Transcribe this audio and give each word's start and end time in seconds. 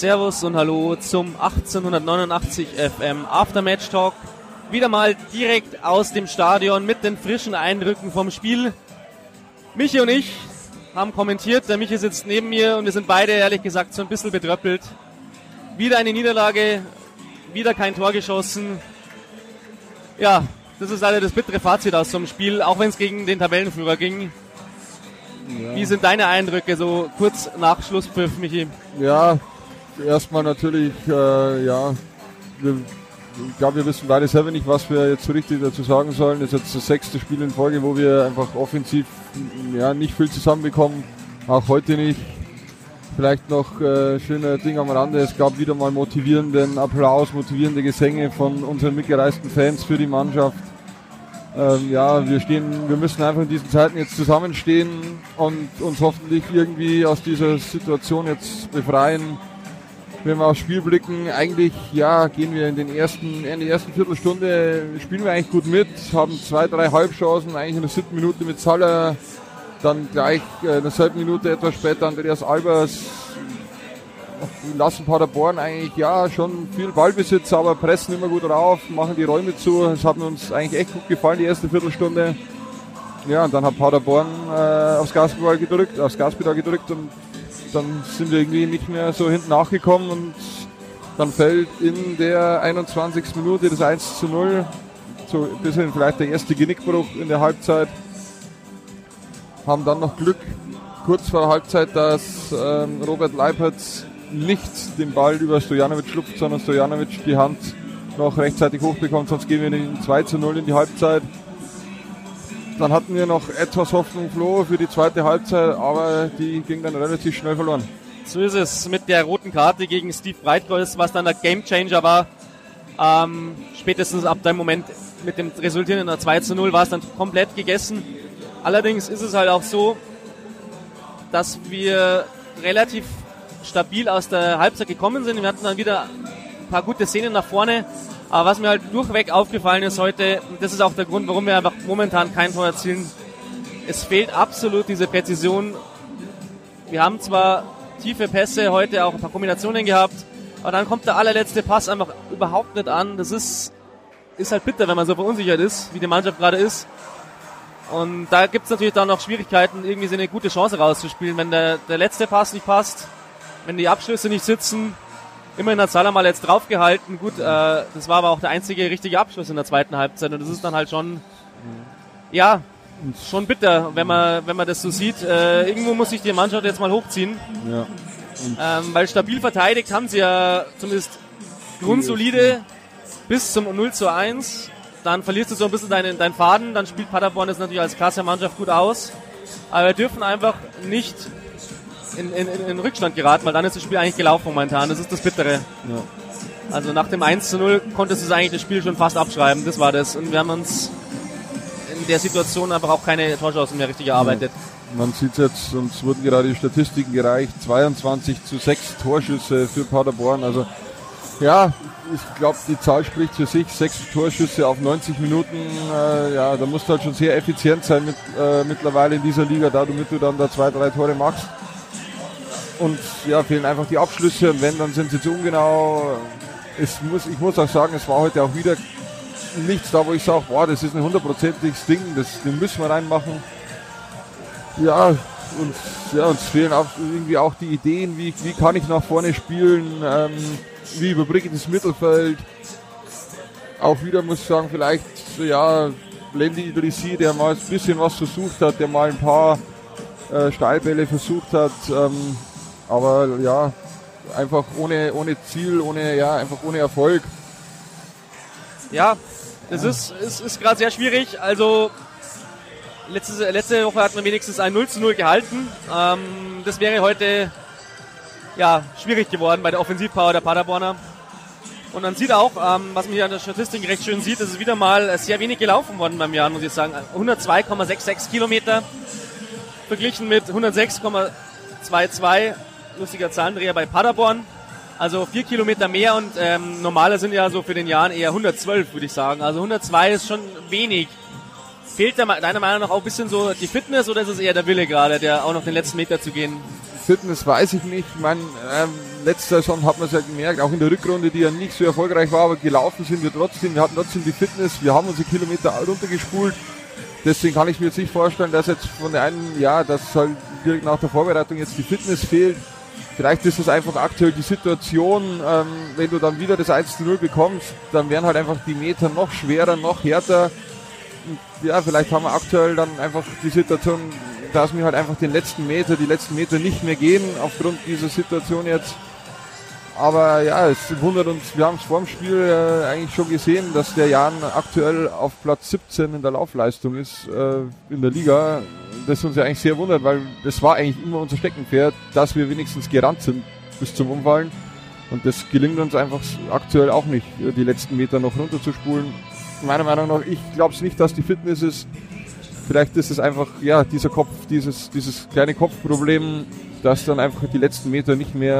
Servus 0.00 0.42
und 0.44 0.56
Hallo 0.56 0.96
zum 0.96 1.38
1889 1.38 2.68
FM 2.68 3.26
Aftermatch 3.26 3.90
Talk. 3.90 4.14
Wieder 4.70 4.88
mal 4.88 5.14
direkt 5.34 5.84
aus 5.84 6.14
dem 6.14 6.26
Stadion 6.26 6.86
mit 6.86 7.04
den 7.04 7.18
frischen 7.18 7.54
Eindrücken 7.54 8.10
vom 8.10 8.30
Spiel. 8.30 8.72
Michi 9.74 10.00
und 10.00 10.08
ich 10.08 10.32
haben 10.94 11.12
kommentiert, 11.12 11.68
der 11.68 11.76
Michi 11.76 11.98
sitzt 11.98 12.26
neben 12.26 12.48
mir 12.48 12.78
und 12.78 12.86
wir 12.86 12.92
sind 12.92 13.06
beide 13.06 13.32
ehrlich 13.32 13.62
gesagt 13.62 13.92
so 13.92 14.00
ein 14.00 14.08
bisschen 14.08 14.30
bedröppelt. 14.30 14.80
Wieder 15.76 15.98
eine 15.98 16.14
Niederlage, 16.14 16.80
wieder 17.52 17.74
kein 17.74 17.94
Tor 17.94 18.12
geschossen. 18.12 18.78
Ja, 20.18 20.44
das 20.78 20.90
ist 20.90 21.02
leider 21.02 21.20
das 21.20 21.32
bittere 21.32 21.60
Fazit 21.60 21.94
aus 21.94 22.10
so 22.10 22.16
einem 22.16 22.26
Spiel, 22.26 22.62
auch 22.62 22.78
wenn 22.78 22.88
es 22.88 22.96
gegen 22.96 23.26
den 23.26 23.38
Tabellenführer 23.38 23.98
ging. 23.98 24.32
Ja. 25.46 25.74
Wie 25.74 25.84
sind 25.84 26.02
deine 26.04 26.26
Eindrücke 26.26 26.74
so 26.74 27.10
kurz 27.18 27.50
nach 27.58 27.86
Schlusspfiff, 27.86 28.38
Michi? 28.38 28.66
Ja, 28.98 29.38
erstmal 30.06 30.42
natürlich, 30.42 30.92
äh, 31.08 31.64
ja, 31.64 31.94
wir, 32.60 32.76
ich 33.48 33.58
glaube, 33.58 33.76
wir 33.76 33.86
wissen 33.86 34.06
beide 34.08 34.28
selber 34.28 34.50
nicht, 34.50 34.66
was 34.66 34.90
wir 34.90 35.10
jetzt 35.10 35.24
so 35.24 35.32
richtig 35.32 35.60
dazu 35.62 35.82
sagen 35.82 36.12
sollen. 36.12 36.40
Das 36.40 36.52
ist 36.52 36.60
jetzt 36.60 36.74
das 36.74 36.86
sechste 36.86 37.18
Spiel 37.18 37.42
in 37.42 37.50
Folge, 37.50 37.82
wo 37.82 37.96
wir 37.96 38.26
einfach 38.26 38.54
offensiv 38.54 39.06
ja, 39.74 39.94
nicht 39.94 40.14
viel 40.14 40.30
zusammenbekommen. 40.30 41.04
Auch 41.46 41.68
heute 41.68 41.96
nicht. 41.96 42.20
Vielleicht 43.16 43.50
noch 43.50 43.80
äh, 43.80 44.20
schöne 44.20 44.58
Ding 44.58 44.78
am 44.78 44.90
Rande. 44.90 45.18
Es 45.18 45.36
gab 45.36 45.58
wieder 45.58 45.74
mal 45.74 45.90
motivierenden 45.90 46.78
Applaus, 46.78 47.32
motivierende 47.32 47.82
Gesänge 47.82 48.30
von 48.30 48.62
unseren 48.62 48.94
mitgereisten 48.94 49.50
Fans 49.50 49.84
für 49.84 49.98
die 49.98 50.06
Mannschaft 50.06 50.56
ähm, 51.56 51.90
ja, 51.90 52.28
wir 52.28 52.40
stehen, 52.40 52.88
wir 52.88 52.96
müssen 52.96 53.22
einfach 53.22 53.42
in 53.42 53.48
diesen 53.48 53.68
Zeiten 53.70 53.98
jetzt 53.98 54.16
zusammenstehen 54.16 55.18
und 55.36 55.68
uns 55.80 56.00
hoffentlich 56.00 56.44
irgendwie 56.52 57.04
aus 57.04 57.22
dieser 57.22 57.58
Situation 57.58 58.26
jetzt 58.26 58.70
befreien. 58.70 59.36
Wenn 60.22 60.38
wir 60.38 60.46
aufs 60.46 60.60
Spiel 60.60 60.82
blicken, 60.82 61.30
eigentlich, 61.30 61.72
ja, 61.92 62.28
gehen 62.28 62.54
wir 62.54 62.68
in 62.68 62.76
den 62.76 62.94
ersten, 62.94 63.44
in 63.44 63.60
der 63.60 63.68
ersten 63.70 63.92
Viertelstunde, 63.92 64.82
spielen 65.00 65.24
wir 65.24 65.32
eigentlich 65.32 65.50
gut 65.50 65.66
mit, 65.66 65.88
haben 66.12 66.38
zwei, 66.38 66.66
drei 66.66 66.90
Halbchancen, 66.90 67.56
eigentlich 67.56 67.76
in 67.76 67.82
der 67.82 67.90
siebten 67.90 68.14
Minute 68.14 68.44
mit 68.44 68.60
Salah, 68.60 69.16
dann 69.82 70.08
gleich 70.12 70.42
äh, 70.62 70.76
in 70.76 70.82
der 70.82 70.90
selben 70.90 71.18
Minute 71.18 71.50
etwas 71.50 71.74
später 71.74 72.06
Andreas 72.06 72.42
Albers 72.42 72.98
lassen 74.76 75.04
Paderborn 75.04 75.58
eigentlich 75.58 75.96
ja 75.96 76.28
schon 76.28 76.68
viel 76.74 76.92
Ballbesitz, 76.92 77.52
aber 77.52 77.74
pressen 77.74 78.14
immer 78.14 78.28
gut 78.28 78.44
rauf, 78.44 78.80
machen 78.88 79.14
die 79.16 79.24
Räume 79.24 79.56
zu. 79.56 79.84
Es 79.86 80.04
hat 80.04 80.16
uns 80.18 80.52
eigentlich 80.52 80.80
echt 80.80 80.92
gut 80.92 81.08
gefallen, 81.08 81.38
die 81.38 81.44
erste 81.44 81.68
Viertelstunde. 81.68 82.34
Ja, 83.28 83.44
und 83.44 83.52
dann 83.52 83.64
hat 83.64 83.78
Paderborn 83.78 84.26
äh, 84.48 84.98
aufs 84.98 85.12
Gaspedal 85.12 85.58
gedrückt, 85.58 86.00
aufs 86.00 86.16
Gaspedal 86.16 86.54
gedrückt 86.54 86.90
und 86.90 87.10
dann 87.72 88.02
sind 88.16 88.30
wir 88.30 88.40
irgendwie 88.40 88.66
nicht 88.66 88.88
mehr 88.88 89.12
so 89.12 89.30
hinten 89.30 89.48
nachgekommen 89.48 90.10
und 90.10 90.34
dann 91.18 91.32
fällt 91.32 91.68
in 91.80 92.16
der 92.16 92.62
21. 92.62 93.36
Minute 93.36 93.68
das 93.68 93.82
1 93.82 94.18
zu 94.18 94.26
0. 94.26 94.64
So 95.26 95.44
ein 95.44 95.62
bisschen 95.62 95.92
vielleicht 95.92 96.20
der 96.20 96.28
erste 96.28 96.54
Genickbruch 96.54 97.06
in 97.14 97.28
der 97.28 97.40
Halbzeit. 97.40 97.88
Haben 99.66 99.84
dann 99.84 100.00
noch 100.00 100.16
Glück, 100.16 100.38
kurz 101.04 101.28
vor 101.28 101.40
der 101.40 101.48
Halbzeit, 101.50 101.94
dass 101.94 102.52
ähm, 102.52 103.02
Robert 103.06 103.34
Leipertz 103.34 104.06
nicht 104.32 104.98
den 104.98 105.12
Ball 105.12 105.36
über 105.36 105.60
Stojanovic 105.60 106.08
schlupft, 106.08 106.38
sondern 106.38 106.60
Stojanovic 106.60 107.24
die 107.24 107.36
Hand 107.36 107.58
noch 108.16 108.36
rechtzeitig 108.38 108.80
hochbekommt, 108.80 109.28
sonst 109.28 109.48
gehen 109.48 109.60
wir 109.60 109.72
in 109.72 110.00
2 110.02 110.22
zu 110.24 110.38
0 110.38 110.58
in 110.58 110.66
die 110.66 110.72
Halbzeit. 110.72 111.22
Dann 112.80 112.92
hatten 112.92 113.14
wir 113.14 113.26
noch 113.26 113.50
etwas 113.50 113.92
Hoffnung 113.92 114.30
Flo 114.30 114.64
für 114.64 114.78
die 114.78 114.88
zweite 114.88 115.22
Halbzeit, 115.22 115.76
aber 115.76 116.30
die 116.38 116.62
ging 116.62 116.82
dann 116.82 116.96
relativ 116.96 117.36
schnell 117.36 117.54
verloren. 117.54 117.86
So 118.24 118.40
ist 118.40 118.54
es 118.54 118.88
mit 118.88 119.06
der 119.06 119.22
roten 119.24 119.52
Karte 119.52 119.86
gegen 119.86 120.10
Steve 120.14 120.38
Breitkreuz, 120.42 120.96
was 120.96 121.12
dann 121.12 121.26
der 121.26 121.34
Gamechanger 121.34 122.02
war. 122.02 122.26
Ähm, 122.98 123.54
spätestens 123.78 124.24
ab 124.24 124.42
dem 124.42 124.56
Moment 124.56 124.86
mit 125.26 125.36
dem 125.36 125.52
Resultieren 125.58 126.00
in 126.00 126.06
der 126.06 126.18
2 126.18 126.40
zu 126.40 126.54
0 126.54 126.72
war 126.72 126.84
es 126.84 126.88
dann 126.88 127.02
komplett 127.18 127.54
gegessen. 127.54 128.02
Allerdings 128.64 129.10
ist 129.10 129.20
es 129.20 129.34
halt 129.34 129.50
auch 129.50 129.62
so, 129.62 129.98
dass 131.32 131.58
wir 131.68 132.24
relativ 132.62 133.04
stabil 133.62 134.08
aus 134.08 134.30
der 134.30 134.58
Halbzeit 134.58 134.88
gekommen 134.88 135.24
sind. 135.24 135.38
Wir 135.42 135.48
hatten 135.48 135.64
dann 135.64 135.76
wieder 135.76 136.04
ein 136.04 136.68
paar 136.70 136.82
gute 136.82 137.04
Szenen 137.04 137.34
nach 137.34 137.44
vorne. 137.44 137.84
Aber 138.30 138.48
was 138.48 138.60
mir 138.60 138.68
halt 138.68 138.82
durchweg 138.92 139.30
aufgefallen 139.30 139.82
ist 139.82 139.98
heute, 139.98 140.40
das 140.60 140.72
ist 140.72 140.80
auch 140.80 140.94
der 140.94 141.04
Grund, 141.04 141.26
warum 141.26 141.46
wir 141.46 141.56
einfach 141.56 141.72
momentan 141.86 142.32
kein 142.32 142.52
Tor 142.52 142.66
erzielen, 142.66 143.10
es 143.88 144.04
fehlt 144.04 144.32
absolut 144.32 144.88
diese 144.88 145.08
Präzision. 145.08 145.74
Wir 146.90 147.02
haben 147.02 147.20
zwar 147.20 147.64
tiefe 148.00 148.28
Pässe 148.28 148.70
heute, 148.70 149.04
auch 149.04 149.14
ein 149.14 149.20
paar 149.20 149.30
Kombinationen 149.30 149.84
gehabt, 149.84 150.14
aber 150.62 150.70
dann 150.70 150.88
kommt 150.88 151.06
der 151.06 151.16
allerletzte 151.16 151.64
Pass 151.64 151.88
einfach 151.88 152.14
überhaupt 152.30 152.76
nicht 152.76 152.88
an. 152.88 153.16
Das 153.16 153.32
ist, 153.32 153.72
ist 154.38 154.52
halt 154.52 154.64
bitter, 154.64 154.86
wenn 154.86 154.96
man 154.96 155.06
so 155.06 155.16
verunsichert 155.16 155.58
ist, 155.58 155.92
wie 155.92 155.98
die 155.98 156.06
Mannschaft 156.06 156.38
gerade 156.38 156.56
ist. 156.56 156.86
Und 157.90 158.28
da 158.30 158.46
gibt 158.46 158.66
es 158.66 158.70
natürlich 158.70 158.92
dann 158.92 159.08
noch 159.08 159.20
Schwierigkeiten, 159.20 159.84
irgendwie 159.84 160.06
so 160.06 160.14
eine 160.14 160.28
gute 160.28 160.48
Chance 160.48 160.78
rauszuspielen. 160.78 161.36
Wenn 161.36 161.50
der, 161.50 161.78
der 161.88 161.98
letzte 161.98 162.28
Pass 162.28 162.52
nicht 162.52 162.64
passt, 162.64 163.08
wenn 163.66 163.76
die 163.76 163.88
Abschlüsse 163.88 164.28
nicht 164.28 164.44
sitzen. 164.44 164.94
Immerhin 165.56 165.80
hat 165.80 165.90
Salah 165.90 166.10
mal 166.12 166.24
jetzt 166.24 166.42
draufgehalten. 166.42 167.18
Gut, 167.18 167.38
äh, 167.38 167.42
das 167.42 168.08
war 168.08 168.18
aber 168.18 168.30
auch 168.30 168.40
der 168.40 168.50
einzige 168.50 168.90
richtige 168.90 169.18
Abschluss 169.18 169.50
in 169.50 169.56
der 169.56 169.64
zweiten 169.64 169.96
Halbzeit. 169.96 170.32
Und 170.32 170.40
das 170.40 170.48
ist 170.48 170.64
dann 170.64 170.74
halt 170.74 170.88
schon, 170.90 171.20
ja, 172.32 172.62
schon 173.30 173.46
bitter, 173.46 173.94
wenn 173.94 174.06
man, 174.06 174.46
wenn 174.46 174.56
man 174.56 174.66
das 174.66 174.82
so 174.82 174.90
sieht. 174.90 175.22
Äh, 175.22 175.68
irgendwo 175.68 175.94
muss 175.94 176.10
sich 176.10 176.22
die 176.22 176.32
Mannschaft 176.32 176.64
jetzt 176.64 176.80
mal 176.80 176.90
hochziehen. 176.90 177.38
Ja. 177.68 177.86
Ähm, 178.58 178.94
weil 178.94 179.06
stabil 179.06 179.40
verteidigt 179.40 179.92
haben 179.92 180.08
sie 180.08 180.18
ja 180.18 180.64
zumindest 180.78 181.18
grundsolide 181.82 182.62
bis 183.28 183.52
zum 183.52 183.64
0 183.74 183.92
zu 183.92 184.10
1. 184.10 184.70
Dann 185.04 185.22
verlierst 185.22 185.50
du 185.50 185.54
so 185.54 185.66
ein 185.66 185.70
bisschen 185.70 185.88
deinen, 185.90 186.18
deinen 186.18 186.34
Faden. 186.34 186.74
Dann 186.74 186.86
spielt 186.86 187.10
Paderborn 187.10 187.48
das 187.48 187.58
natürlich 187.58 187.80
als 187.80 187.96
klasse 187.96 188.22
Mannschaft 188.22 188.56
gut 188.56 188.68
aus. 188.68 189.12
Aber 189.70 189.88
wir 189.88 189.94
dürfen 189.94 190.22
einfach 190.22 190.54
nicht 190.84 191.16
in, 192.16 192.32
in, 192.32 192.48
in 192.68 192.78
Rückstand 192.78 193.14
geraten, 193.14 193.44
weil 193.44 193.52
dann 193.52 193.64
ist 193.64 193.76
das 193.76 193.82
Spiel 193.82 193.98
eigentlich 193.98 194.16
gelaufen 194.16 194.44
momentan. 194.46 194.88
Das 194.88 194.98
ist 194.98 195.10
das 195.10 195.20
Bittere. 195.20 195.54
Ja. 195.54 196.02
Also 196.70 196.92
nach 196.92 197.08
dem 197.08 197.22
1 197.22 197.50
zu 197.50 197.58
0 197.58 197.82
konntest 197.96 198.28
du 198.28 198.34
eigentlich 198.34 198.52
das 198.52 198.60
Spiel 198.60 198.82
schon 198.82 198.96
fast 198.96 199.16
abschreiben. 199.16 199.64
Das 199.64 199.78
war 199.78 199.92
das. 199.92 200.16
Und 200.16 200.30
wir 200.30 200.38
haben 200.38 200.50
uns 200.50 200.90
in 201.98 202.06
der 202.06 202.18
Situation 202.18 202.70
einfach 202.72 202.88
auch 202.88 203.04
keine 203.04 203.36
Torchancen 203.38 203.76
mehr 203.76 203.88
richtig 203.88 204.08
erarbeitet. 204.08 204.50
Ja. 204.54 204.98
Man 204.98 205.12
sieht 205.12 205.38
jetzt, 205.38 205.72
uns 205.74 206.02
wurden 206.02 206.24
gerade 206.24 206.48
die 206.48 206.54
Statistiken 206.54 207.12
gereicht, 207.12 207.52
22 207.64 208.44
zu 208.44 208.58
6 208.58 208.96
Torschüsse 209.02 209.68
für 209.68 209.84
Paderborn. 209.84 210.42
Also 210.42 210.66
ja, 211.40 211.72
ich 212.12 212.38
glaube, 212.38 212.58
die 212.68 212.78
Zahl 212.78 213.04
spricht 213.04 213.34
für 213.34 213.46
sich. 213.46 213.66
Sechs 213.68 213.96
Torschüsse 214.12 214.66
auf 214.66 214.80
90 214.80 215.18
Minuten. 215.20 215.56
Äh, 215.92 216.34
ja, 216.34 216.56
da 216.56 216.66
musst 216.66 216.88
du 216.88 216.92
halt 216.92 217.02
schon 217.02 217.14
sehr 217.14 217.36
effizient 217.36 217.84
sein 217.84 218.04
mit, 218.04 218.16
äh, 218.38 218.64
mittlerweile 218.64 219.16
in 219.16 219.22
dieser 219.22 219.44
Liga, 219.44 219.70
da 219.70 219.84
damit 219.84 220.10
du 220.10 220.18
dann 220.18 220.36
da 220.36 220.50
zwei, 220.50 220.70
drei 220.70 220.90
Tore 220.90 221.14
machst 221.14 221.46
und 222.80 222.98
ja, 223.26 223.42
fehlen 223.42 223.64
einfach 223.64 223.86
die 223.86 223.98
Abschlüsse 223.98 224.50
und 224.50 224.60
wenn, 224.60 224.76
dann 224.78 224.92
sind 224.92 225.10
sie 225.10 225.20
zu 225.20 225.30
ungenau. 225.30 226.18
Es 226.78 227.00
muss, 227.02 227.26
ich 227.26 227.38
muss 227.38 227.58
auch 227.58 227.68
sagen, 227.68 227.94
es 227.94 228.08
war 228.08 228.18
heute 228.18 228.42
auch 228.42 228.54
wieder 228.54 228.76
nichts 229.66 229.90
da, 229.90 230.04
wo 230.04 230.12
ich 230.12 230.24
sage, 230.24 230.44
boah, 230.48 230.66
das 230.66 230.82
ist 230.82 230.94
ein 230.94 231.02
hundertprozentiges 231.02 231.84
Ding, 231.86 232.00
das, 232.16 232.42
den 232.42 232.58
müssen 232.58 232.80
wir 232.80 232.90
reinmachen. 232.90 233.42
Ja, 234.78 235.08
und 235.58 235.74
ja, 236.16 236.26
uns 236.26 236.42
fehlen 236.42 236.72
auch 236.72 236.86
irgendwie 236.98 237.36
auch 237.36 237.54
die 237.60 237.66
Ideen, 237.66 238.16
wie, 238.16 238.32
wie 238.42 238.52
kann 238.52 238.76
ich 238.76 238.88
nach 238.88 239.02
vorne 239.02 239.34
spielen, 239.34 240.02
ähm, 240.02 240.32
wie 240.98 241.10
überbrücke 241.10 241.48
ich 241.48 241.52
das 241.52 241.68
Mittelfeld. 241.68 242.38
Auch 243.80 244.02
wieder 244.02 244.22
muss 244.22 244.40
ich 244.40 244.46
sagen, 244.46 244.68
vielleicht, 244.70 245.04
ja, 245.38 245.90
Lendi 246.32 246.62
Idrissi, 246.62 247.16
der 247.16 247.32
mal 247.32 247.54
ein 247.54 247.68
bisschen 247.68 247.98
was 247.98 248.14
versucht 248.14 248.60
hat, 248.60 248.78
der 248.78 248.88
mal 248.88 249.10
ein 249.10 249.18
paar 249.18 249.58
äh, 250.32 250.52
Steilbälle 250.52 251.06
versucht 251.06 251.52
hat, 251.52 251.72
ähm, 251.90 252.36
aber 252.90 253.28
ja, 253.40 253.72
einfach 254.36 254.64
ohne, 254.76 255.14
ohne 255.14 255.36
Ziel, 255.44 255.80
ohne, 255.80 256.16
ja, 256.16 256.36
einfach 256.36 256.58
ohne 256.64 256.78
Erfolg. 256.78 257.22
Ja, 258.90 259.16
es 259.70 259.84
ist, 259.84 260.12
ist, 260.20 260.40
ist 260.40 260.60
gerade 260.60 260.76
sehr 260.76 260.90
schwierig. 260.90 261.40
Also 261.40 261.92
letzte, 263.08 263.48
letzte 263.50 263.86
Woche 263.86 264.02
hat 264.02 264.16
man 264.16 264.24
wenigstens 264.24 264.58
ein 264.58 264.72
0 264.72 264.88
zu 264.88 264.98
0 265.00 265.14
gehalten. 265.14 265.68
Ähm, 265.94 266.62
das 266.64 266.80
wäre 266.80 267.00
heute 267.00 267.52
ja, 268.56 268.82
schwierig 269.00 269.30
geworden 269.30 269.62
bei 269.62 269.70
der 269.70 269.78
Offensivpower 269.80 270.32
der 270.32 270.40
Paderborner. 270.40 270.96
Und 271.92 272.02
man 272.02 272.16
sieht 272.16 272.32
auch, 272.32 272.52
ähm, 272.56 272.90
was 272.94 273.06
man 273.06 273.14
hier 273.14 273.24
an 273.24 273.30
der 273.30 273.38
Statistik 273.38 273.88
recht 273.88 274.04
schön 274.04 274.20
sieht, 274.22 274.40
es 274.40 274.50
ist 274.50 274.60
wieder 274.60 274.74
mal 274.74 275.16
sehr 275.18 275.38
wenig 275.40 275.58
gelaufen 275.58 275.98
worden 275.98 276.18
beim 276.18 276.34
Jahr, 276.34 276.50
muss 276.50 276.62
ich 276.62 276.72
sagen. 276.72 276.92
102,66 277.16 278.30
Kilometer 278.30 278.82
verglichen 279.88 280.28
mit 280.28 280.44
106,22 280.44 282.54
lustiger 283.00 283.30
Zahlendreher 283.30 283.74
bei 283.74 283.86
Paderborn. 283.86 284.44
Also 284.98 285.26
vier 285.26 285.44
Kilometer 285.44 285.88
mehr 285.88 286.14
und 286.14 286.32
ähm, 286.38 286.82
normale 286.82 287.18
sind 287.18 287.32
ja 287.32 287.48
so 287.48 287.62
für 287.62 287.74
den 287.74 287.86
Jahren 287.86 288.12
eher 288.12 288.28
112, 288.28 288.92
würde 288.92 289.06
ich 289.06 289.12
sagen. 289.12 289.40
Also 289.40 289.60
102 289.60 290.12
ist 290.12 290.28
schon 290.28 290.40
wenig. 290.68 291.08
Fehlt 291.96 292.18
da 292.18 292.26
deiner 292.26 292.60
Meinung 292.60 292.82
nach 292.82 292.90
auch 292.90 292.98
ein 292.98 293.04
bisschen 293.04 293.28
so 293.28 293.52
die 293.54 293.66
Fitness 293.66 294.08
oder 294.08 294.20
ist 294.20 294.28
es 294.28 294.38
eher 294.38 294.54
der 294.54 294.66
Wille 294.66 294.86
gerade, 294.86 295.18
der 295.18 295.44
auch 295.44 295.54
noch 295.54 295.64
den 295.64 295.74
letzten 295.74 295.96
Meter 295.96 296.20
zu 296.20 296.30
gehen? 296.30 296.52
Fitness 297.04 297.46
weiß 297.46 297.72
ich 297.72 297.82
nicht. 297.84 298.04
Ich 298.14 298.20
meine, 298.20 298.40
ähm, 298.72 298.90
letzte 299.24 299.56
Saison 299.56 299.82
hat 299.84 299.98
man 299.98 300.06
es 300.06 300.12
ja 300.12 300.20
gemerkt, 300.20 300.60
auch 300.60 300.70
in 300.70 300.78
der 300.78 300.90
Rückrunde, 300.90 301.30
die 301.30 301.40
ja 301.40 301.50
nicht 301.50 301.72
so 301.72 301.84
erfolgreich 301.84 302.30
war, 302.30 302.44
aber 302.44 302.56
gelaufen 302.56 303.04
sind 303.04 303.22
wir 303.22 303.32
trotzdem. 303.32 303.74
Wir 303.74 303.82
hatten 303.82 303.94
trotzdem 303.94 304.22
die 304.22 304.32
Fitness, 304.32 304.82
wir 304.82 304.94
haben 304.94 305.08
unsere 305.08 305.28
Kilometer 305.28 305.70
runtergespult. 305.86 306.54
Deswegen 307.24 307.54
kann 307.54 307.68
ich 307.68 307.80
mir 307.80 307.86
jetzt 307.86 307.98
nicht 307.98 308.12
vorstellen, 308.12 308.52
dass 308.52 308.66
jetzt 308.66 308.86
von 308.86 309.12
der 309.12 309.22
einen, 309.22 309.58
ja, 309.58 309.82
dass 309.82 310.14
halt 310.14 310.36
direkt 310.64 310.84
nach 310.84 311.00
der 311.00 311.08
Vorbereitung 311.08 311.56
jetzt 311.58 311.76
die 311.76 311.82
Fitness 311.82 312.24
fehlt. 312.24 312.56
Vielleicht 313.20 313.44
ist 313.44 313.58
es 313.58 313.68
einfach 313.68 313.96
aktuell 313.96 314.32
die 314.32 314.40
Situation, 314.40 315.42
ähm, 315.46 315.66
wenn 315.94 316.08
du 316.08 316.18
dann 316.18 316.40
wieder 316.40 316.56
das 316.56 316.70
1 316.70 316.96
zu 316.96 317.02
0 317.02 317.18
bekommst, 317.18 317.74
dann 317.92 318.08
werden 318.08 318.24
halt 318.24 318.38
einfach 318.38 318.56
die 318.66 318.72
Meter 318.72 319.10
noch 319.10 319.30
schwerer, 319.30 319.76
noch 319.76 320.02
härter. 320.02 320.50
Und 321.28 321.68
ja, 321.68 321.82
vielleicht 321.82 322.10
haben 322.12 322.22
wir 322.22 322.32
aktuell 322.32 322.74
dann 322.76 322.88
einfach 322.98 323.22
die 323.42 323.50
Situation, 323.50 324.00
dass 324.54 324.74
wir 324.74 324.86
halt 324.86 324.94
einfach 324.94 325.16
den 325.16 325.34
letzten 325.34 325.66
Meter, 325.66 325.96
die 325.96 326.06
letzten 326.06 326.34
Meter 326.34 326.58
nicht 326.58 326.82
mehr 326.82 326.96
gehen, 326.96 327.22
aufgrund 327.42 327.80
dieser 327.86 328.08
Situation 328.08 328.64
jetzt. 328.64 328.94
Aber 329.98 330.40
ja, 330.40 330.70
es 330.70 330.78
wundert 331.02 331.26
uns, 331.26 331.42
wir 331.54 331.66
haben 331.66 331.76
es 331.76 331.82
vor 331.82 331.98
dem 331.98 332.06
Spiel 332.06 332.38
äh, 332.38 332.86
eigentlich 332.86 333.14
schon 333.14 333.28
gesehen, 333.28 333.74
dass 333.74 333.94
der 333.94 334.06
Jan 334.06 334.32
aktuell 334.54 335.10
auf 335.10 335.32
Platz 335.42 335.68
17 335.68 336.14
in 336.14 336.22
der 336.22 336.30
Laufleistung 336.30 336.96
ist 336.96 337.28
äh, 337.28 337.58
in 337.90 338.00
der 338.00 338.12
Liga. 338.12 338.62
Das 339.06 339.24
uns 339.24 339.36
ja 339.36 339.44
eigentlich 339.44 339.58
sehr 339.58 339.76
wundert, 339.76 340.04
weil 340.04 340.20
das 340.44 340.62
war 340.62 340.76
eigentlich 340.76 341.04
immer 341.04 341.18
unser 341.18 341.36
Steckenpferd, 341.36 341.94
dass 342.14 342.36
wir 342.36 342.48
wenigstens 342.48 342.88
gerannt 342.88 343.22
sind 343.22 343.42
bis 343.78 343.94
zum 343.94 344.10
Umfallen. 344.10 344.50
Und 345.10 345.26
das 345.26 345.44
gelingt 345.50 345.78
uns 345.78 345.94
einfach 345.94 346.20
aktuell 346.50 346.90
auch 346.90 347.06
nicht, 347.06 347.26
die 347.38 347.64
letzten 347.64 347.96
Meter 347.96 348.20
noch 348.20 348.38
runterzuspulen. 348.38 349.06
Meiner 349.66 349.84
Meinung 349.84 350.08
nach, 350.08 350.20
ich 350.24 350.38
glaube 350.54 350.74
es 350.74 350.80
nicht, 350.80 351.00
dass 351.00 351.14
die 351.14 351.22
Fitness 351.22 351.62
ist. 351.62 351.88
Vielleicht 352.68 352.96
ist 352.96 353.10
es 353.10 353.18
einfach, 353.18 353.48
ja, 353.60 353.82
dieser 353.82 354.08
Kopf, 354.08 354.28
dieses, 354.48 354.90
dieses 354.90 355.28
kleine 355.30 355.54
Kopfproblem, 355.54 356.46
das 356.84 357.04
dann 357.04 357.18
einfach 357.18 357.48
die 357.52 357.58
letzten 357.58 357.90
Meter 357.90 358.14
nicht 358.14 358.34
mehr 358.34 358.54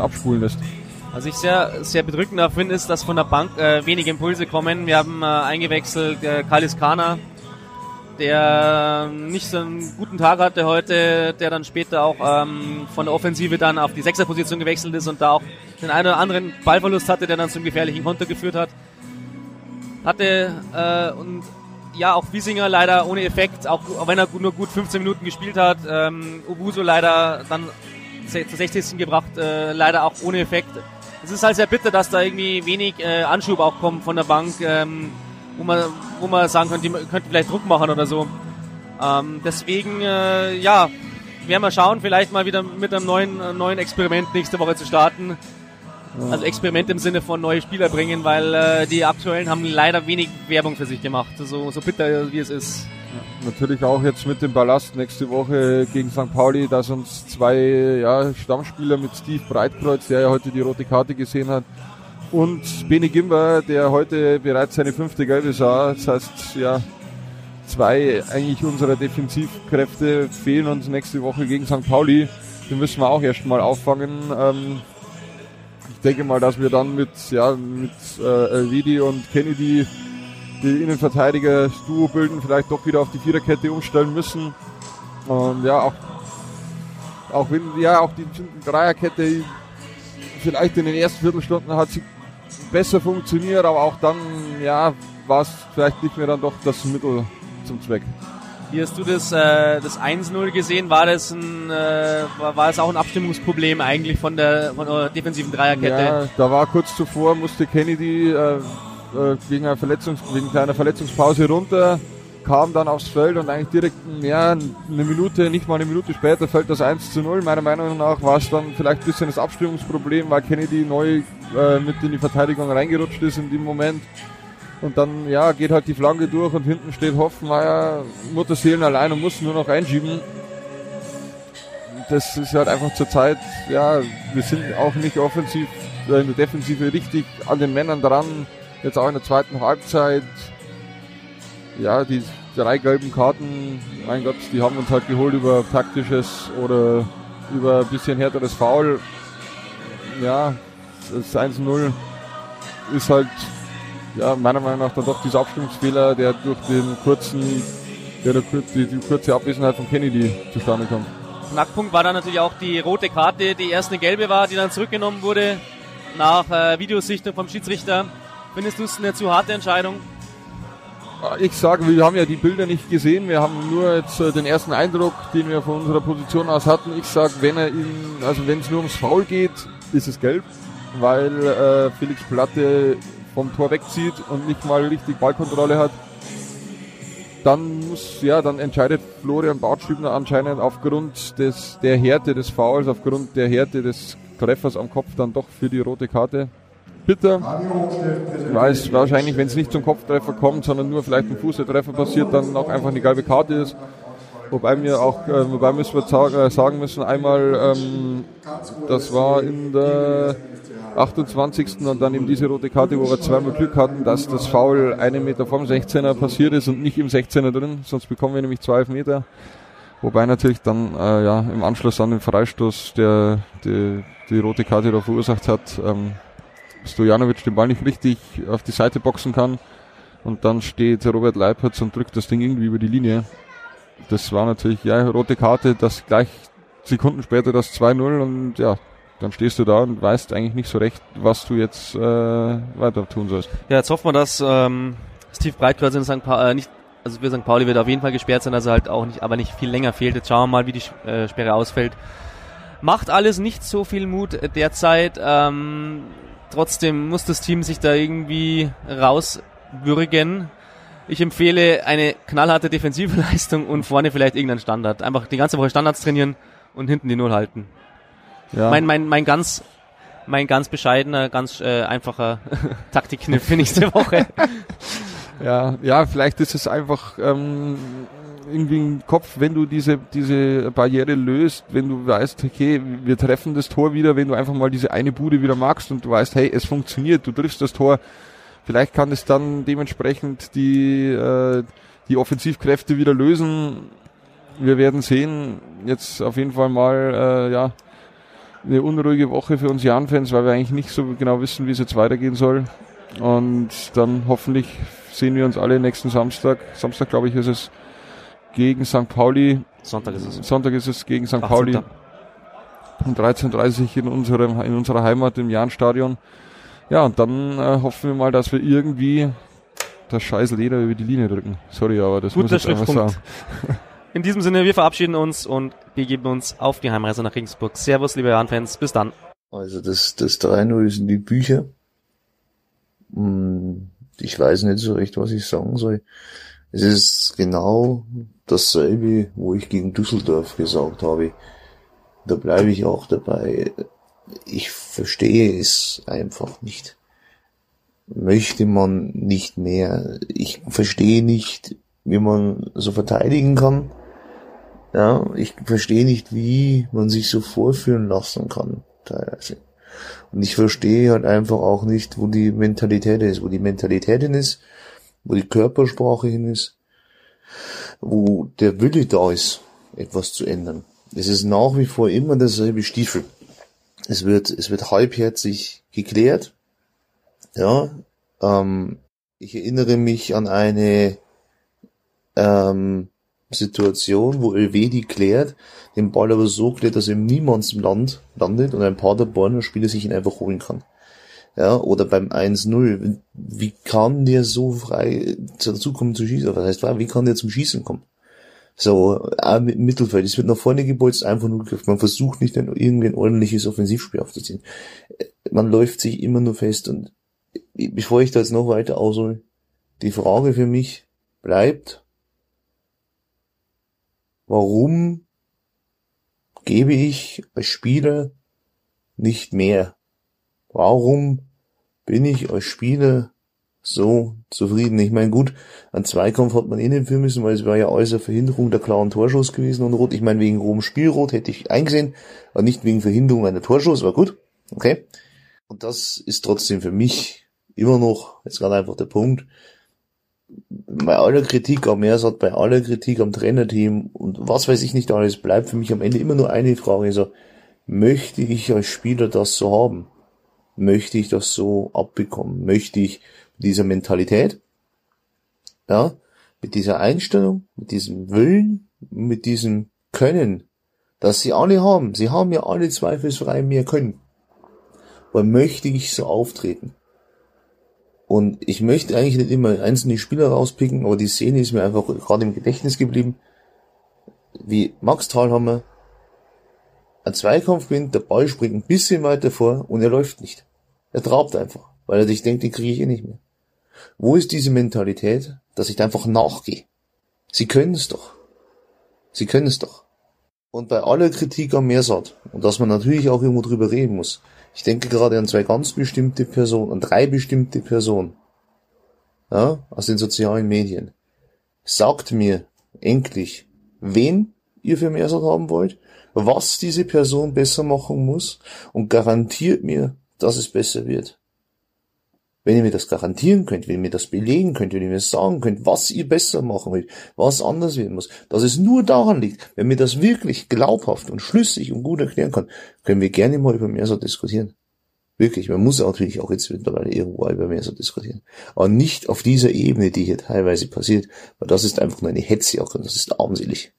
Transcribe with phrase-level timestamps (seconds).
[0.00, 0.58] äh, abspulen lässt.
[1.12, 4.86] Was ich sehr, sehr bedrückend finde, ist, dass von der Bank äh, wenige Impulse kommen.
[4.86, 7.18] Wir haben äh, eingewechselt äh, Kalis Kana,
[8.20, 13.14] der nicht so einen guten Tag hatte heute, der dann später auch ähm, von der
[13.14, 15.42] Offensive dann auf die Sechserposition gewechselt ist und da auch
[15.82, 18.68] den einen oder anderen Ballverlust hatte, der dann zum gefährlichen Konter geführt hat.
[20.04, 21.42] Hatte äh, und
[21.94, 25.78] ja, auch Wiesinger leider ohne Effekt, auch, wenn er nur gut 15 Minuten gespielt hat.
[25.88, 27.64] Ähm, Obuso leider dann
[28.28, 28.96] zu 60.
[28.96, 30.68] gebracht, äh, leider auch ohne Effekt
[31.22, 34.24] es ist halt sehr bitter, dass da irgendwie wenig äh, Anschub auch kommt von der
[34.24, 35.12] Bank, ähm,
[35.60, 35.84] wo man,
[36.20, 38.26] wo man sagen könnte, die könnten vielleicht Druck machen oder so.
[39.00, 40.88] Ähm, deswegen, äh, ja,
[41.46, 44.86] werden wir schauen, vielleicht mal wieder mit einem neuen, äh, neuen Experiment nächste Woche zu
[44.86, 45.36] starten.
[46.18, 46.30] Ja.
[46.30, 50.30] Also Experiment im Sinne von neue Spieler bringen, weil äh, die aktuellen haben leider wenig
[50.48, 52.86] Werbung für sich gemacht, so, so bitter wie es ist.
[53.12, 56.32] Ja, natürlich auch jetzt mit dem Ballast nächste Woche gegen St.
[56.32, 61.14] Pauli, dass uns zwei ja, Stammspieler mit Steve Breitkreuz, der ja heute die rote Karte
[61.14, 61.64] gesehen hat,
[62.32, 65.94] und Beni Gimber, der heute bereits seine fünfte Gelbe sah.
[65.94, 66.80] Das heißt, ja,
[67.66, 71.88] zwei eigentlich unserer Defensivkräfte fehlen uns nächste Woche gegen St.
[71.88, 72.28] Pauli.
[72.70, 74.10] Den müssen wir auch erstmal auffangen.
[74.36, 74.80] Ähm,
[75.90, 77.90] ich denke mal, dass wir dann mit, ja, mit
[78.20, 79.86] äh, Elvidi und Kennedy
[80.62, 84.54] die Innenverteidiger Duo bilden, vielleicht doch wieder auf die Viererkette umstellen müssen.
[85.26, 85.94] Und ja, auch,
[87.32, 88.26] auch wenn, ja, auch die
[88.64, 89.42] Dreierkette
[90.40, 92.02] vielleicht in den ersten Viertelstunden hat sie
[92.70, 94.16] besser funktioniert, aber auch dann,
[94.62, 94.94] ja,
[95.26, 97.24] war es vielleicht nicht mehr dann doch das Mittel
[97.64, 98.02] zum Zweck.
[98.72, 100.90] Wie hast du das, äh, das 1-0 gesehen?
[100.90, 105.50] War das ein, äh, war, es auch ein Abstimmungsproblem eigentlich von der, von der defensiven
[105.50, 106.02] Dreierkette?
[106.02, 111.48] Ja, da war kurz zuvor, musste Kennedy äh, äh, wegen, einer Verletzungs wegen einer Verletzungspause
[111.48, 111.98] runter,
[112.44, 116.48] kam dann aufs Feld und eigentlich direkt ja, eine Minute, nicht mal eine Minute später
[116.48, 117.42] fällt das 1 zu 0.
[117.42, 121.22] Meiner Meinung nach war es dann vielleicht ein bisschen das Abstimmungsproblem, weil Kennedy neu
[121.56, 124.02] äh, mit in die Verteidigung reingerutscht ist in dem Moment.
[124.82, 129.20] Und dann ja, geht halt die Flanke durch und hinten steht Hoffenmeier, Mutterseelen allein und
[129.20, 130.20] muss nur noch einschieben.
[132.08, 133.38] Das ist halt einfach zur Zeit,
[133.68, 134.00] ja,
[134.32, 135.68] wir sind auch nicht offensiv,
[136.08, 138.46] äh, in der Defensive richtig an den Männern dran
[138.82, 140.22] Jetzt auch in der zweiten Halbzeit.
[141.80, 142.22] Ja, die
[142.54, 147.06] drei gelben Karten, mein Gott, die haben uns halt geholt über taktisches oder
[147.54, 149.00] über ein bisschen härteres Foul.
[150.22, 150.54] Ja,
[151.10, 151.90] das 1-0
[152.94, 153.28] ist halt,
[154.16, 157.62] ja, meiner Meinung nach dann doch dieser Abstimmungsfehler, der durch den kurzen,
[158.26, 161.06] der, die, die kurze Abwesenheit von Kennedy zustande kommt.
[161.52, 164.70] Knackpunkt war dann natürlich auch die rote Karte, die erst eine gelbe war, die dann
[164.70, 165.58] zurückgenommen wurde
[166.18, 168.04] nach äh, Videosichtung vom Schiedsrichter.
[168.54, 169.96] Findest du es eine zu harte Entscheidung?
[171.38, 173.28] Ich sage, wir haben ja die Bilder nicht gesehen.
[173.28, 176.92] Wir haben nur jetzt äh, den ersten Eindruck, den wir von unserer Position aus hatten.
[176.98, 179.50] Ich sage, wenn er ihn, also wenn es nur ums Foul geht,
[179.92, 180.44] ist es gelb,
[180.98, 182.96] weil äh, Felix Platte
[183.34, 185.90] vom Tor wegzieht und nicht mal richtig Ballkontrolle hat.
[187.44, 193.36] Dann muss, ja, dann entscheidet Florian Bautschübner anscheinend aufgrund des, der Härte des Fouls, aufgrund
[193.36, 196.48] der Härte des Treffers am Kopf dann doch für die rote Karte
[197.06, 197.40] bitter,
[198.52, 202.32] weil es wahrscheinlich, wenn es nicht zum Kopftreffer kommt, sondern nur vielleicht ein Fußtreffer passiert,
[202.32, 203.76] dann auch einfach eine gelbe Karte ist.
[204.50, 208.24] Wobei wir auch, äh, wobei müssen wir äh, sagen müssen, einmal, ähm,
[208.88, 210.34] das war in der
[210.96, 211.86] 28.
[211.86, 215.24] und dann eben diese rote Karte, wo wir zweimal Glück hatten, dass das Foul einen
[215.24, 218.84] Meter vom 16er passiert ist und nicht im 16er drin, sonst bekommen wir nämlich zwei
[218.86, 219.24] Meter.
[220.02, 224.90] Wobei natürlich dann äh, ja im Anschluss an den Freistoß, der die, die rote Karte
[224.90, 226.12] da verursacht hat, ähm,
[226.84, 228.18] Stojanovic den Ball nicht richtig
[228.48, 229.58] auf die Seite boxen kann.
[230.22, 233.24] Und dann steht Robert Leipertz und drückt das Ding irgendwie über die Linie.
[234.08, 236.28] Das war natürlich, ja, rote Karte, das gleich
[236.84, 238.76] Sekunden später das 2-0 und ja,
[239.20, 243.06] dann stehst du da und weißt eigentlich nicht so recht, was du jetzt äh, weiter
[243.08, 243.50] tun sollst.
[243.68, 244.96] Ja, jetzt hoffen wir, dass ähm,
[245.32, 246.24] Steve Breitkreuz in St.
[246.24, 246.70] Pauli, äh, nicht,
[247.04, 247.44] also für St.
[247.44, 249.92] Pauli wird auf jeden Fall gesperrt sein, also halt auch nicht, aber nicht viel länger
[249.92, 250.14] fehlt.
[250.14, 251.92] Jetzt schauen wir mal, wie die äh, Sperre ausfällt.
[252.80, 255.20] Macht alles nicht so viel Mut derzeit.
[255.22, 256.04] Ähm,
[256.50, 260.50] trotzdem muss das Team sich da irgendwie rauswürgen.
[261.08, 265.02] Ich empfehle eine knallharte defensive Leistung und vorne vielleicht irgendein Standard.
[265.02, 266.36] Einfach die ganze Woche Standards trainieren
[266.74, 267.66] und hinten die Null halten.
[268.52, 268.70] Ja.
[268.70, 269.64] Mein, mein, mein ganz,
[270.26, 272.38] mein ganz bescheidener, ganz äh, einfacher
[272.92, 274.26] Taktikkniff für nächste Woche.
[275.42, 277.76] ja, ja, vielleicht ist es einfach ähm,
[278.50, 283.54] irgendwie im Kopf, wenn du diese, diese Barriere löst, wenn du weißt, okay, wir treffen
[283.54, 286.34] das Tor wieder, wenn du einfach mal diese eine Bude wieder magst und du weißt,
[286.34, 288.00] hey, es funktioniert, du triffst das Tor,
[288.64, 291.62] vielleicht kann es dann dementsprechend die, äh,
[292.08, 293.90] die Offensivkräfte wieder lösen.
[294.58, 295.60] Wir werden sehen.
[295.86, 296.96] Jetzt auf jeden Fall mal,
[297.48, 297.72] äh, ja,
[298.64, 301.78] eine unruhige Woche für uns Jan-Fans, weil wir eigentlich nicht so genau wissen, wie es
[301.78, 302.64] jetzt weitergehen soll.
[303.18, 304.78] Und dann hoffentlich
[305.10, 306.58] sehen wir uns alle nächsten Samstag.
[306.74, 307.70] Samstag, glaube ich, ist es
[308.54, 309.08] gegen St.
[309.08, 309.60] Pauli.
[309.82, 310.46] Sonntag ist es.
[310.46, 311.34] Sonntag ist es gegen St.
[311.34, 311.48] 18.
[311.48, 311.78] Pauli.
[313.04, 316.18] Um 13.30 Uhr in unserem, in unserer Heimat im Jahnstadion.
[316.90, 319.30] Ja, und dann äh, hoffen wir mal, dass wir irgendwie
[320.10, 321.56] das scheiß Leder über die Linie drücken.
[321.70, 323.16] Sorry, aber das Guter muss ich einfach sagen.
[324.12, 327.76] In diesem Sinne, wir verabschieden uns und begeben uns auf die Heimreise nach Regensburg.
[327.76, 329.12] Servus, liebe Jan-Fans, bis dann.
[329.52, 331.66] Also das, das 3-0 sind die Bücher.
[333.14, 336.02] Hm, ich weiß nicht so recht, was ich sagen soll.
[336.72, 338.04] Es ist genau
[338.46, 341.32] dasselbe, wo ich gegen Düsseldorf gesagt habe.
[342.26, 343.72] Da bleibe ich auch dabei.
[344.44, 346.96] Ich verstehe es einfach nicht.
[348.06, 350.20] Möchte man nicht mehr.
[350.28, 353.90] Ich verstehe nicht, wie man so verteidigen kann.
[354.92, 359.56] Ja, ich verstehe nicht, wie man sich so vorführen lassen kann, teilweise.
[360.32, 364.34] Und ich verstehe halt einfach auch nicht, wo die Mentalität ist, wo die Mentalität hin
[364.34, 364.60] ist,
[365.24, 366.76] wo die Körpersprache hin ist,
[368.00, 369.60] wo der Wille da ist,
[369.96, 370.84] etwas zu ändern.
[371.14, 373.24] Es ist nach wie vor immer derselbe Stiefel.
[374.06, 376.52] Es wird, es wird halbherzig geklärt.
[377.54, 377.90] Ja,
[378.40, 378.98] ähm,
[379.38, 381.18] ich erinnere mich an eine
[382.36, 383.08] ähm,
[383.50, 385.56] Situation, wo Elvedi klärt,
[385.96, 390.04] den Ball aber so klärt, dass er im Niemandsland landet und ein Paderborner Spieler sich
[390.04, 390.84] ihn einfach holen kann.
[391.56, 393.18] Ja, oder beim 1-0.
[393.34, 396.54] Wie kann der so frei dazu kommen zu schießen?
[396.54, 398.04] Was heißt, wie kann der zum Schießen kommen?
[398.76, 400.24] So, auch mit Mittelfeld.
[400.24, 401.88] Es wird nach vorne gebolzt, einfach nur geköpft.
[401.88, 404.62] Man versucht nicht irgendwie ein ordentliches Offensivspiel aufzuziehen.
[405.50, 407.12] Man läuft sich immer nur fest und
[407.74, 409.42] bevor ich da jetzt noch weiter aushole,
[410.02, 411.06] die Frage für mich
[411.42, 412.04] bleibt,
[414.50, 415.26] warum
[416.64, 418.32] gebe ich als Spieler
[419.16, 419.96] nicht mehr?
[420.68, 421.42] Warum
[422.04, 423.32] bin ich als Spieler
[423.80, 424.98] so zufrieden?
[424.98, 425.54] Ich meine, gut,
[425.92, 428.80] an Zweikampf hat man eh nicht für müssen, weil es war ja äußere Verhinderung der
[428.80, 430.12] klaren Torschuss gewesen und Rot.
[430.12, 432.16] Ich meine, wegen Rom Spielrot hätte ich eingesehen,
[432.52, 434.36] aber nicht wegen Verhinderung einer Torschuss, war gut.
[434.72, 435.06] Okay.
[435.68, 439.46] Und das ist trotzdem für mich immer noch, jetzt gerade einfach der Punkt,
[440.68, 445.10] bei aller Kritik am Mersat, bei aller Kritik am Trainerteam und was weiß ich nicht
[445.12, 447.32] alles, bleibt für mich am Ende immer nur eine Frage, also,
[447.86, 450.06] möchte ich als Spieler das so haben?
[450.76, 452.64] Möchte ich das so abbekommen?
[452.64, 453.20] Möchte ich
[453.56, 454.60] mit dieser Mentalität,
[455.88, 456.12] ja,
[456.62, 460.64] mit dieser Einstellung, mit diesem Willen, mit diesem Können,
[461.18, 464.20] das sie alle haben, sie haben ja alle zweifelsfrei mehr Können,
[465.30, 466.94] aber möchte ich so auftreten?
[468.30, 472.06] Und ich möchte eigentlich nicht immer einzelne Spieler rauspicken, aber die Szene ist mir einfach
[472.06, 473.34] gerade im Gedächtnis geblieben.
[474.64, 475.82] Wie Max Thalhammer
[477.24, 480.64] ein Zweikampf gewinnt, der Ball springt ein bisschen weiter vor und er läuft nicht.
[481.10, 483.40] Er trabt einfach, weil er sich denkt, den kriege ich eh nicht mehr.
[484.16, 486.84] Wo ist diese Mentalität, dass ich da einfach nachgehe?
[487.50, 488.34] Sie können es doch.
[489.32, 490.04] Sie können es doch.
[490.70, 494.40] Und bei aller Kritik am Meersat, und dass man natürlich auch irgendwo drüber reden muss,
[494.74, 498.36] ich denke gerade an zwei ganz bestimmte Personen, an drei bestimmte Personen,
[499.50, 501.12] ja, aus den sozialen Medien.
[501.84, 502.66] Sagt mir
[503.00, 503.68] endlich,
[504.00, 505.98] wen ihr für Meersat haben wollt,
[506.34, 508.60] was diese Person besser machen muss
[508.92, 511.39] und garantiert mir, dass es besser wird.
[512.70, 515.18] Wenn ihr mir das garantieren könnt, wenn ihr mir das belegen könnt, wenn ihr mir
[515.18, 519.40] sagen könnt, was ihr besser machen wollt, was anders werden muss, dass es nur daran
[519.40, 522.70] liegt, wenn mir das wirklich glaubhaft und schlüssig und gut erklären kann,
[523.02, 524.74] können wir gerne mal über mehr so diskutieren.
[525.36, 528.42] Wirklich, man muss natürlich auch jetzt mittlerweile irgendwo über mehr so diskutieren.
[528.76, 531.26] Aber nicht auf dieser Ebene, die hier teilweise passiert,
[531.58, 533.92] weil das ist einfach nur eine Hetze und das ist armselig.